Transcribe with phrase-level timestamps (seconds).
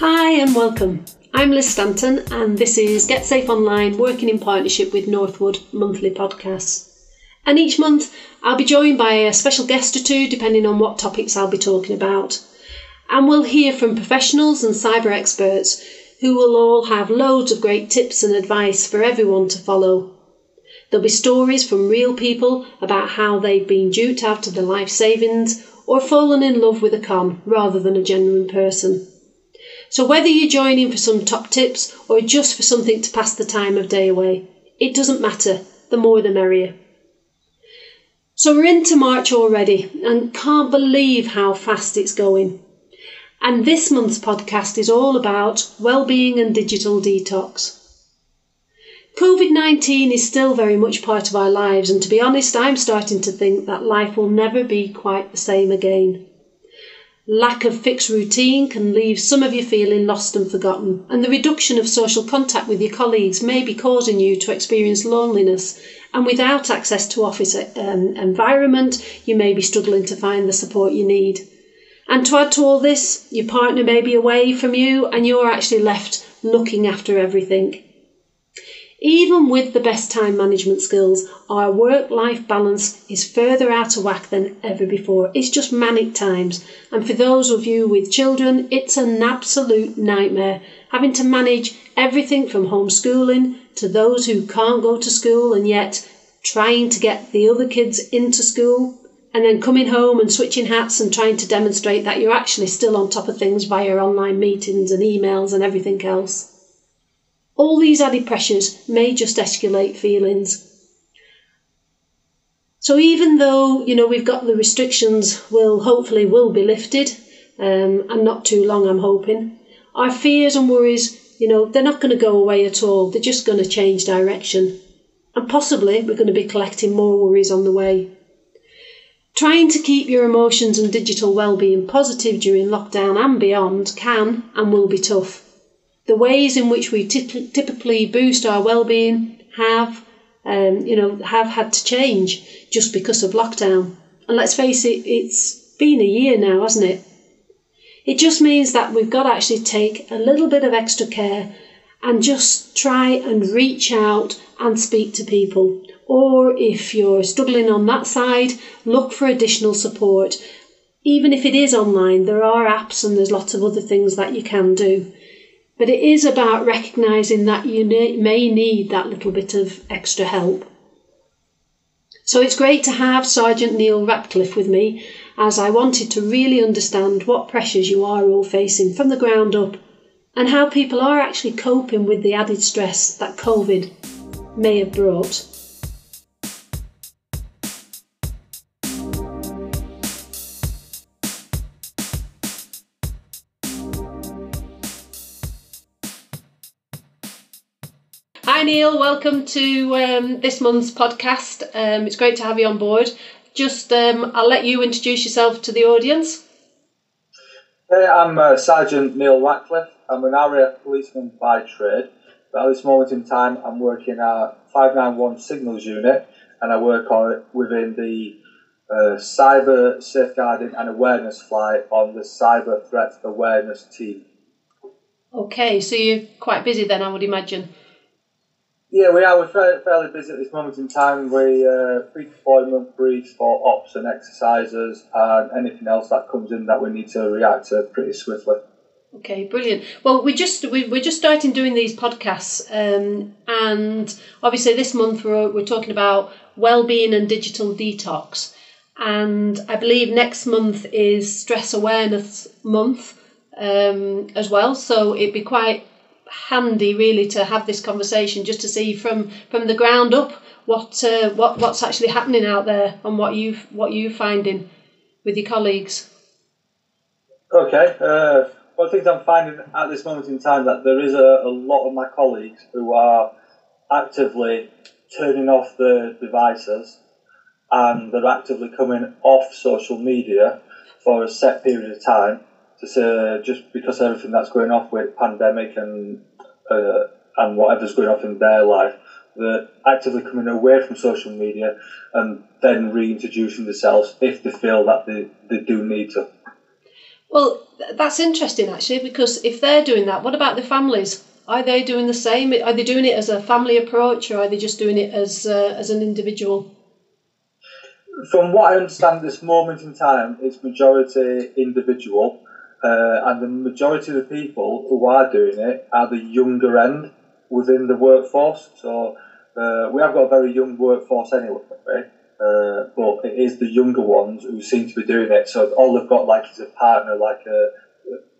[0.00, 1.04] Hi and welcome.
[1.34, 6.12] I'm Liz Stanton, and this is Get Safe Online working in partnership with Northwood Monthly
[6.12, 6.88] Podcasts.
[7.44, 8.14] And each month
[8.44, 11.58] I'll be joined by a special guest or two, depending on what topics I'll be
[11.58, 12.40] talking about.
[13.10, 15.84] And we'll hear from professionals and cyber experts
[16.20, 20.14] who will all have loads of great tips and advice for everyone to follow.
[20.92, 24.90] There'll be stories from real people about how they've been duped out of their life
[24.90, 29.08] savings or fallen in love with a con rather than a genuine person.
[29.90, 33.44] So, whether you're joining for some top tips or just for something to pass the
[33.44, 34.44] time of day away,
[34.78, 35.60] it doesn't matter.
[35.90, 36.74] The more the merrier.
[38.34, 42.60] So, we're into March already and can't believe how fast it's going.
[43.40, 47.78] And this month's podcast is all about well-being and digital detox.
[49.16, 52.76] COVID 19 is still very much part of our lives, and to be honest, I'm
[52.76, 56.27] starting to think that life will never be quite the same again.
[57.30, 61.28] Lack of fixed routine can leave some of you feeling lost and forgotten, and the
[61.28, 65.78] reduction of social contact with your colleagues may be causing you to experience loneliness.
[66.14, 70.94] And without access to office um, environment, you may be struggling to find the support
[70.94, 71.40] you need.
[72.08, 75.50] And to add to all this, your partner may be away from you, and you're
[75.50, 77.82] actually left looking after everything.
[79.00, 84.02] Even with the best time management skills, our work life balance is further out of
[84.02, 85.30] whack than ever before.
[85.34, 86.64] It's just manic times.
[86.90, 90.60] And for those of you with children, it's an absolute nightmare
[90.90, 96.04] having to manage everything from homeschooling to those who can't go to school and yet
[96.42, 98.96] trying to get the other kids into school
[99.32, 102.96] and then coming home and switching hats and trying to demonstrate that you're actually still
[102.96, 106.57] on top of things via online meetings and emails and everything else.
[107.58, 110.64] All these added pressures may just escalate feelings.
[112.78, 117.16] So even though you know we've got the restrictions, will hopefully will be lifted,
[117.58, 119.58] um, and not too long, I'm hoping.
[119.96, 123.10] Our fears and worries, you know, they're not going to go away at all.
[123.10, 124.78] They're just going to change direction,
[125.34, 128.08] and possibly we're going to be collecting more worries on the way.
[129.34, 134.72] Trying to keep your emotions and digital well-being positive during lockdown and beyond can and
[134.72, 135.47] will be tough
[136.08, 140.02] the ways in which we typically boost our well-being have,
[140.44, 143.94] um, you know, have had to change just because of lockdown.
[144.26, 147.02] And let's face it, it's been a year now, hasn't it?
[148.06, 151.54] It just means that we've got to actually take a little bit of extra care
[152.02, 155.78] and just try and reach out and speak to people.
[156.06, 158.54] Or if you're struggling on that side,
[158.86, 160.36] look for additional support.
[161.04, 164.34] Even if it is online, there are apps and there's lots of other things that
[164.34, 165.12] you can do.
[165.78, 170.64] But it is about recognising that you may need that little bit of extra help.
[172.24, 175.06] So it's great to have Sergeant Neil Ratcliffe with me
[175.38, 179.54] as I wanted to really understand what pressures you are all facing from the ground
[179.54, 179.76] up
[180.36, 185.46] and how people are actually coping with the added stress that COVID may have brought.
[198.68, 201.62] Neil, welcome to um, this month's podcast.
[201.74, 203.10] Um, it's great to have you on board.
[203.54, 206.44] Just, um, I'll let you introduce yourself to the audience.
[207.88, 209.88] Hey, I'm uh, Sergeant Neil Ratcliffe.
[210.06, 212.10] I'm an RAF policeman by trade,
[212.52, 216.28] but at this moment in time, I'm working at 591 Signals Unit,
[216.60, 218.36] and I work on within the
[218.90, 224.26] uh, cyber safeguarding and awareness flight on the cyber threat awareness team.
[225.32, 227.70] Okay, so you're quite busy then, I would imagine.
[228.90, 229.36] Yeah, we are.
[229.38, 231.30] We're fairly, busy at this moment in time.
[231.30, 236.80] We uh, pre-deployment briefs for ops and exercises and anything else that comes in that
[236.80, 238.56] we need to react to pretty swiftly.
[239.16, 239.84] Okay, brilliant.
[240.04, 245.24] Well, we just we, we're just starting doing these podcasts, um, and obviously this month
[245.24, 248.52] we're we're talking about well-being and digital detox,
[248.98, 253.18] and I believe next month is stress awareness month
[253.56, 254.74] um, as well.
[254.74, 255.86] So it'd be quite
[256.30, 260.32] handy really to have this conversation just to see from from the ground up
[260.66, 264.68] what uh, what what's actually happening out there and what you what you finding
[265.24, 266.08] with your colleagues.
[267.52, 267.96] Okay.
[267.98, 268.44] Uh,
[268.76, 271.86] one things I'm finding at this moment in time that there is a, a lot
[271.86, 273.32] of my colleagues who are
[273.90, 274.70] actively
[275.16, 276.98] turning off the devices
[277.70, 280.60] and they're actively coming off social media
[281.02, 282.40] for a set period of time
[282.80, 286.18] to say just because everything that's going off with pandemic and
[286.70, 287.04] uh,
[287.36, 288.94] and whatever's going on in their life,
[289.36, 291.74] they're actively coming away from social media
[292.12, 296.26] and then reintroducing themselves if they feel that they, they do need to.
[297.30, 297.58] Well,
[297.92, 301.22] that's interesting actually because if they're doing that, what about the families?
[301.46, 302.52] Are they doing the same?
[302.62, 305.46] Are they doing it as a family approach, or are they just doing it as
[305.46, 306.66] uh, as an individual?
[308.30, 312.36] From what I understand at this moment in time, it's majority individual,
[312.82, 317.12] uh, and the majority of the people who are doing it are the younger end
[317.48, 318.70] within the workforce.
[318.74, 319.16] So
[319.56, 321.60] uh, we have got a very young workforce anyway,
[322.40, 325.48] uh, but it is the younger ones who seem to be doing it.
[325.48, 327.68] So all they've got like is a partner, like a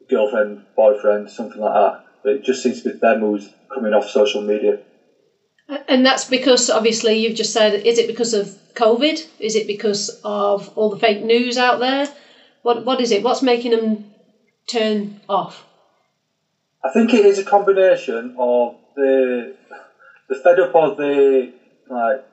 [0.09, 4.41] girlfriend, boyfriend, something like that it just seems to be them who's coming off social
[4.41, 4.79] media.
[5.87, 9.27] And that's because obviously you've just said, is it because of COVID?
[9.39, 12.09] Is it because of all the fake news out there?
[12.63, 13.23] What what is it?
[13.23, 14.05] What's making them
[14.69, 15.65] turn off?
[16.85, 19.55] I think it is a combination of the
[20.29, 21.51] the fed up of the
[21.89, 22.25] like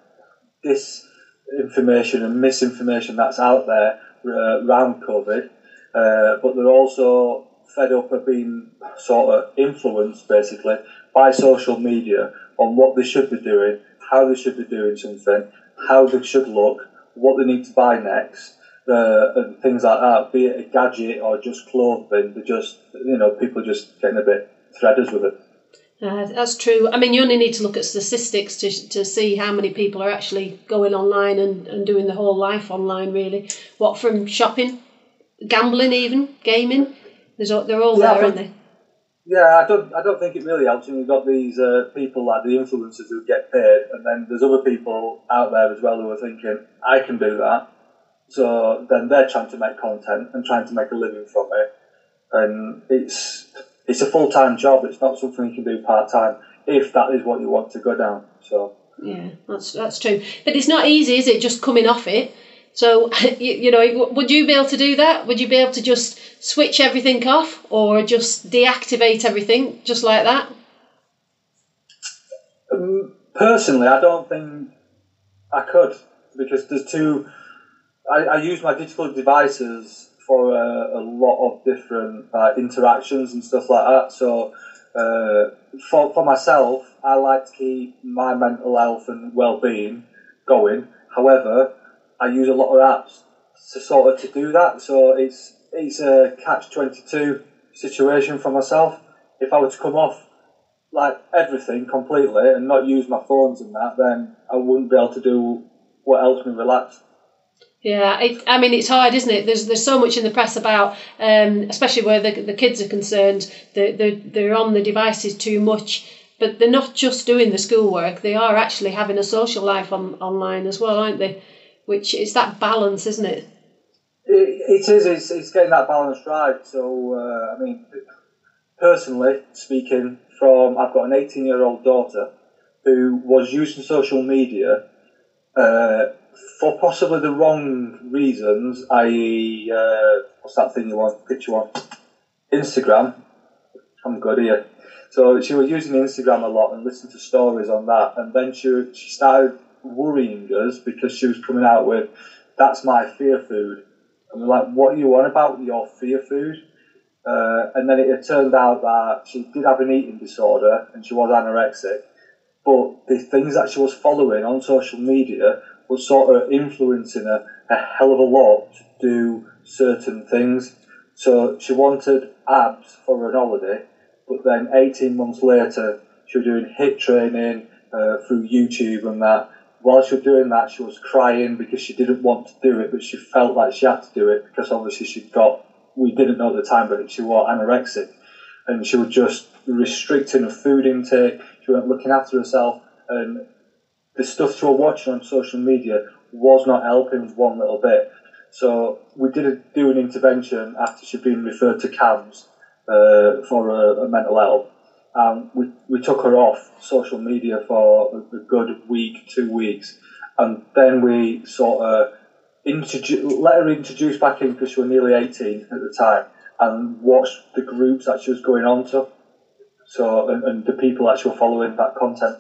[0.63, 5.49] disinformation and misinformation that's out there uh, around COVID,
[5.93, 7.45] uh, but they're also
[7.75, 10.77] fed up of being sort of influenced basically
[11.13, 13.77] by social media on what they should be doing,
[14.11, 15.43] how they should be doing something,
[15.88, 18.54] how they should look, what they need to buy next,
[18.87, 20.31] uh, and things like that.
[20.31, 24.21] Be it a gadget or just clothing, they just you know people just getting a
[24.21, 24.49] bit
[24.81, 25.39] threaders with it.
[26.01, 26.89] Uh, that's true.
[26.91, 30.01] I mean, you only need to look at statistics to, to see how many people
[30.01, 33.47] are actually going online and, and doing the whole life online, really.
[33.77, 34.77] What from shopping,
[35.47, 36.93] gambling, even gaming.
[37.38, 38.51] There's they're all yeah, there, aren't they?
[39.25, 39.93] Yeah, I don't.
[39.93, 40.88] I don't think it really helps.
[40.88, 44.43] And you've got these uh, people like the influencers who get paid, and then there's
[44.43, 47.67] other people out there as well who are thinking, I can do that.
[48.30, 51.72] So then they're trying to make content and trying to make a living from it,
[52.31, 53.45] and it's
[53.88, 54.83] it's a full time job.
[54.83, 56.38] It's not something you can do part time
[56.68, 58.24] if that is what you want to go down.
[58.42, 60.22] So yeah, that's that's true.
[60.44, 61.39] But it's not easy, is it?
[61.42, 62.31] Just coming off it
[62.75, 65.25] so, you, you know, would you be able to do that?
[65.25, 70.24] Would you be able to just switch everything off or just deactivate everything just like
[70.24, 70.51] that?
[72.72, 74.69] Um, personally, I don't think
[75.51, 75.95] I could
[76.38, 77.25] because there's two.
[78.11, 83.43] I, I use my digital devices for a, a lot of different uh, interactions and
[83.43, 84.11] stuff like that.
[84.11, 84.51] So,
[84.95, 85.45] uh,
[85.89, 90.03] for, for myself, I like to keep my mental health and well being
[90.47, 90.87] going.
[91.15, 91.71] However,
[92.19, 93.21] I use a lot of apps
[93.73, 94.81] to sort of to do that.
[94.81, 97.41] So it's it's a catch twenty two
[97.73, 99.01] situation for myself.
[99.39, 100.27] If I were to come off
[100.91, 105.09] like everything completely and not use my phones and that, then I wouldn't be able
[105.13, 105.63] to do
[106.03, 107.01] what helps me relax.
[107.85, 109.45] Yeah, it, I mean it's hard, isn't it?
[109.45, 112.85] There's there's so much in the press about, um, especially where the, the kids are
[112.87, 113.47] concerned.
[113.75, 116.03] They're, they're, they're on the devices too much,
[116.39, 118.21] but they're not just doing the schoolwork.
[118.21, 121.37] They are actually having a social life on online as well, aren't they?
[121.85, 123.45] which is that balance, isn't it?
[124.25, 125.05] It, it is.
[125.05, 126.57] It's, it's getting that balance right.
[126.65, 127.79] So, uh, I mean,
[128.79, 132.29] personally speaking, from I've got an 18 year old daughter
[132.83, 134.83] who was using social media
[135.57, 136.05] uh,
[136.59, 141.25] for possibly the wrong reasons, i.e., uh, what's that thing you want?
[141.27, 141.69] Picture one?
[142.53, 143.15] Instagram.
[144.05, 144.65] I'm good here.
[145.09, 148.53] So she was using Instagram a lot and listening to stories on that, and then
[148.53, 152.10] she she started worrying us because she was coming out with,
[152.57, 153.83] "That's my fear food,"
[154.31, 155.60] and we're like, "What are you on about?
[155.60, 156.57] Your fear food?"
[157.25, 161.13] Uh, and then it turned out that she did have an eating disorder and she
[161.13, 162.01] was anorexic,
[162.65, 167.45] but the things that she was following on social media was sort of influencing her
[167.69, 170.75] a hell of a lot to do certain things.
[171.13, 173.84] So she wanted abs for an holiday,
[174.27, 179.50] but then 18 months later, she was doing HIIT training uh, through YouTube and that,
[179.81, 182.89] while she was doing that, she was crying because she didn't want to do it,
[182.91, 185.63] but she felt like she had to do it because obviously she got,
[185.95, 188.10] we didn't know at the time, but she was anorexic.
[188.67, 193.45] And she was just restricting her food intake, she wasn't looking after herself, and
[194.15, 198.10] the stuff she was watching on social media was not helping one little bit.
[198.51, 202.45] So we did a, do an intervention after she'd been referred to CAMHS
[202.88, 204.67] uh, for a, a mental health.
[205.15, 209.98] Um, we, we took her off social media for a, good week, two weeks,
[210.38, 212.13] and then we sort of
[212.65, 216.25] introduce, let her introduce back in because she was nearly 18 at the time,
[216.60, 219.07] and watched the groups that she was going on to,
[219.86, 222.36] so and, and the people actually following that content.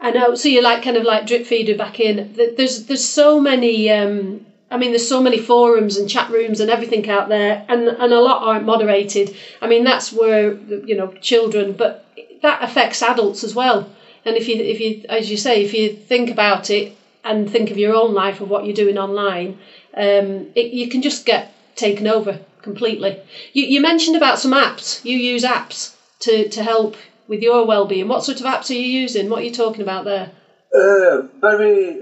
[0.00, 0.34] I know.
[0.34, 2.26] So you're like kind of like drip feeder back in.
[2.34, 4.40] There's there's so many um,
[4.70, 8.12] I mean, there's so many forums and chat rooms and everything out there, and, and
[8.12, 9.32] a lot aren't moderated.
[9.62, 10.54] I mean, that's where
[10.84, 12.04] you know children, but
[12.42, 13.86] that affects adults as well.
[14.24, 16.92] And if you if you as you say, if you think about it
[17.22, 19.56] and think of your own life of what you're doing online,
[19.96, 23.16] um, it, you can just get taken over, completely.
[23.52, 25.04] You, you mentioned about some apps.
[25.04, 25.93] You use apps
[26.24, 28.08] to, to help with your well-being.
[28.08, 29.28] What sort of apps are you using?
[29.28, 30.30] What are you talking about there?
[30.74, 32.00] Uh, very,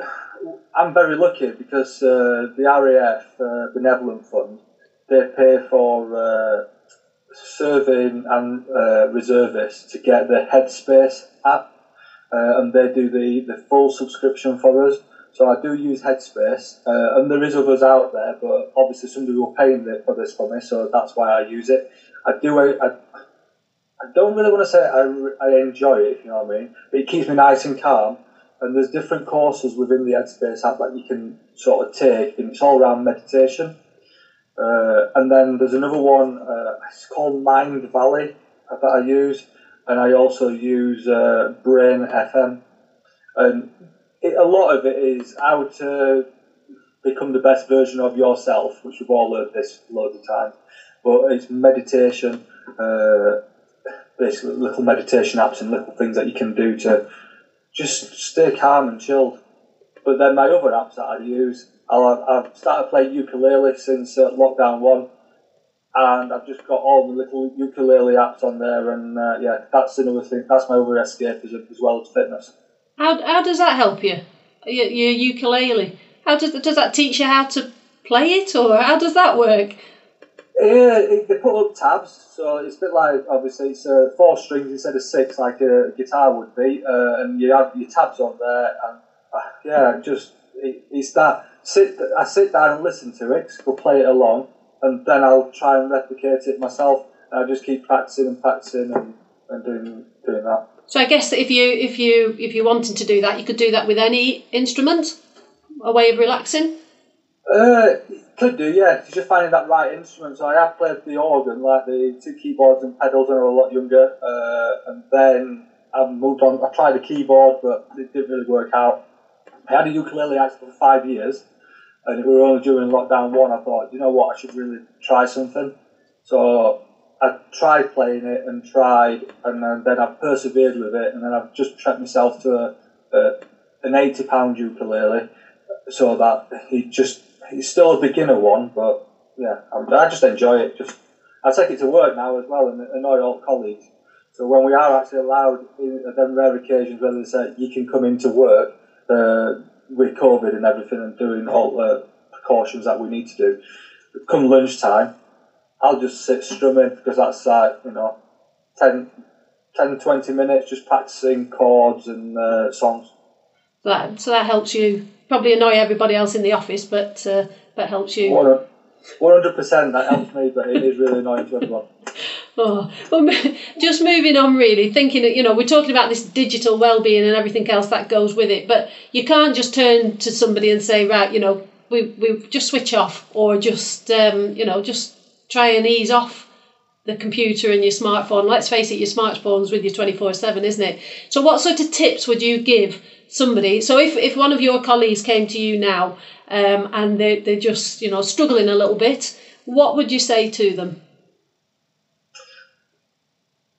[0.75, 4.61] I'm very lucky because uh, the RAF uh, Benevolent Fund
[5.09, 6.65] they pay for uh,
[7.35, 11.71] serving and uh, reservists to get the Headspace app,
[12.33, 14.99] uh, and they do the, the full subscription for us.
[15.33, 19.53] So I do use Headspace, and there is others out there, but obviously somebody will
[19.53, 21.91] pay for this for me, so that's why I use it.
[22.25, 22.59] I do.
[22.59, 22.91] I,
[24.03, 25.03] I don't really want to say I,
[25.41, 27.81] I enjoy it, if you know what I mean, but it keeps me nice and
[27.81, 28.19] calm.
[28.61, 32.51] And there's different courses within the Headspace app that you can sort of take, and
[32.51, 33.77] it's all around meditation.
[34.57, 38.35] Uh, and then there's another one, uh, it's called Mindvalley
[38.71, 39.47] that I use,
[39.87, 42.61] and I also use uh, Brain FM.
[43.35, 43.71] And
[44.21, 46.27] it, a lot of it is how to
[47.03, 50.55] become the best version of yourself, which we've all learned this loads of times.
[51.03, 52.45] But it's meditation,
[52.79, 53.37] uh,
[54.25, 57.07] basically little meditation apps and little things that you can do to
[57.75, 59.39] just stay calm and chilled.
[60.05, 64.31] But then my other apps that I use I've, I've started playing ukulele since uh,
[64.31, 65.09] lockdown one,
[65.95, 69.99] and I've just got all the little ukulele apps on there, and uh, yeah, that's
[69.99, 70.47] another thing.
[70.49, 72.53] That's my other escapism as well as fitness.
[72.97, 74.21] How how does that help you?
[74.67, 75.93] Your, your ukulele.
[76.25, 77.69] How does does that teach you how to
[78.05, 79.75] play it, or how does that work?
[80.63, 84.71] Yeah, they put up tabs, so it's a bit like obviously it's uh, four strings
[84.71, 88.37] instead of six, like a guitar would be, uh, and you have your tabs on
[88.39, 88.99] there, and
[89.33, 91.99] uh, yeah, just it, it's that sit.
[92.17, 93.51] I sit down and listen to it.
[93.67, 94.47] We'll play it along,
[94.83, 97.07] and then I'll try and replicate it myself.
[97.33, 99.15] And I just keep practicing and practicing and,
[99.49, 100.69] and doing doing that.
[100.87, 103.57] So I guess if you if you if you wanted to do that, you could
[103.57, 105.17] do that with any instrument.
[105.83, 106.75] A way of relaxing.
[107.53, 107.95] Uh,
[108.37, 108.99] could do, yeah.
[108.99, 110.37] It's just finding that right instrument.
[110.39, 113.53] So I have played the organ, like the two keyboards and pedals when I was
[113.53, 116.63] a lot younger, uh, and then I moved on.
[116.63, 119.03] I tried the keyboard, but it didn't really work out.
[119.69, 121.45] I had a ukulele actually for five years,
[122.07, 123.53] and we were only during lockdown one.
[123.53, 125.75] I thought, you know what, I should really try something.
[126.25, 126.81] So
[127.21, 131.53] I tried playing it and tried, and then, I've persevered with it, and then I've
[131.53, 132.75] just trekked myself to a,
[133.13, 133.37] a,
[133.83, 135.29] an eighty pound ukulele,
[135.89, 137.21] so that he just
[137.53, 139.05] he's still a beginner one, but
[139.37, 140.77] yeah, I just enjoy it.
[140.77, 140.97] Just
[141.45, 143.85] I take it to work now as well, and annoy all colleagues.
[144.33, 147.87] So when we are actually allowed, in them rare occasions, where they say you can
[147.87, 148.73] come into work,
[149.09, 149.55] uh,
[149.89, 153.61] with COVID and everything and doing all the precautions that we need to do.
[154.29, 155.13] Come lunchtime,
[155.81, 158.17] I'll just sit strumming because that's like, you know,
[158.77, 159.07] 10,
[159.75, 163.11] 10 20 minutes just practicing chords and uh, songs.
[163.85, 167.89] That, so that helps you probably annoy everybody else in the office, but uh, that
[167.89, 168.29] helps you.
[168.31, 171.85] 100% that helps me, but it is really annoying to everyone.
[172.59, 173.27] Oh, well,
[173.81, 177.35] just moving on, really, thinking that, you know, we're talking about this digital well-being and
[177.35, 181.07] everything else that goes with it, but you can't just turn to somebody and say,
[181.07, 185.15] right, you know, we, we just switch off or just, um, you know, just
[185.49, 186.47] try and ease off
[187.05, 188.49] the computer and your smartphone.
[188.49, 190.99] Let's face it, your smartphone's with you 24-7, isn't it?
[191.29, 193.81] So what sort of tips would you give somebody?
[193.81, 196.17] So if, if one of your colleagues came to you now
[196.49, 200.47] um, and they, they're just, you know, struggling a little bit, what would you say
[200.49, 201.01] to them?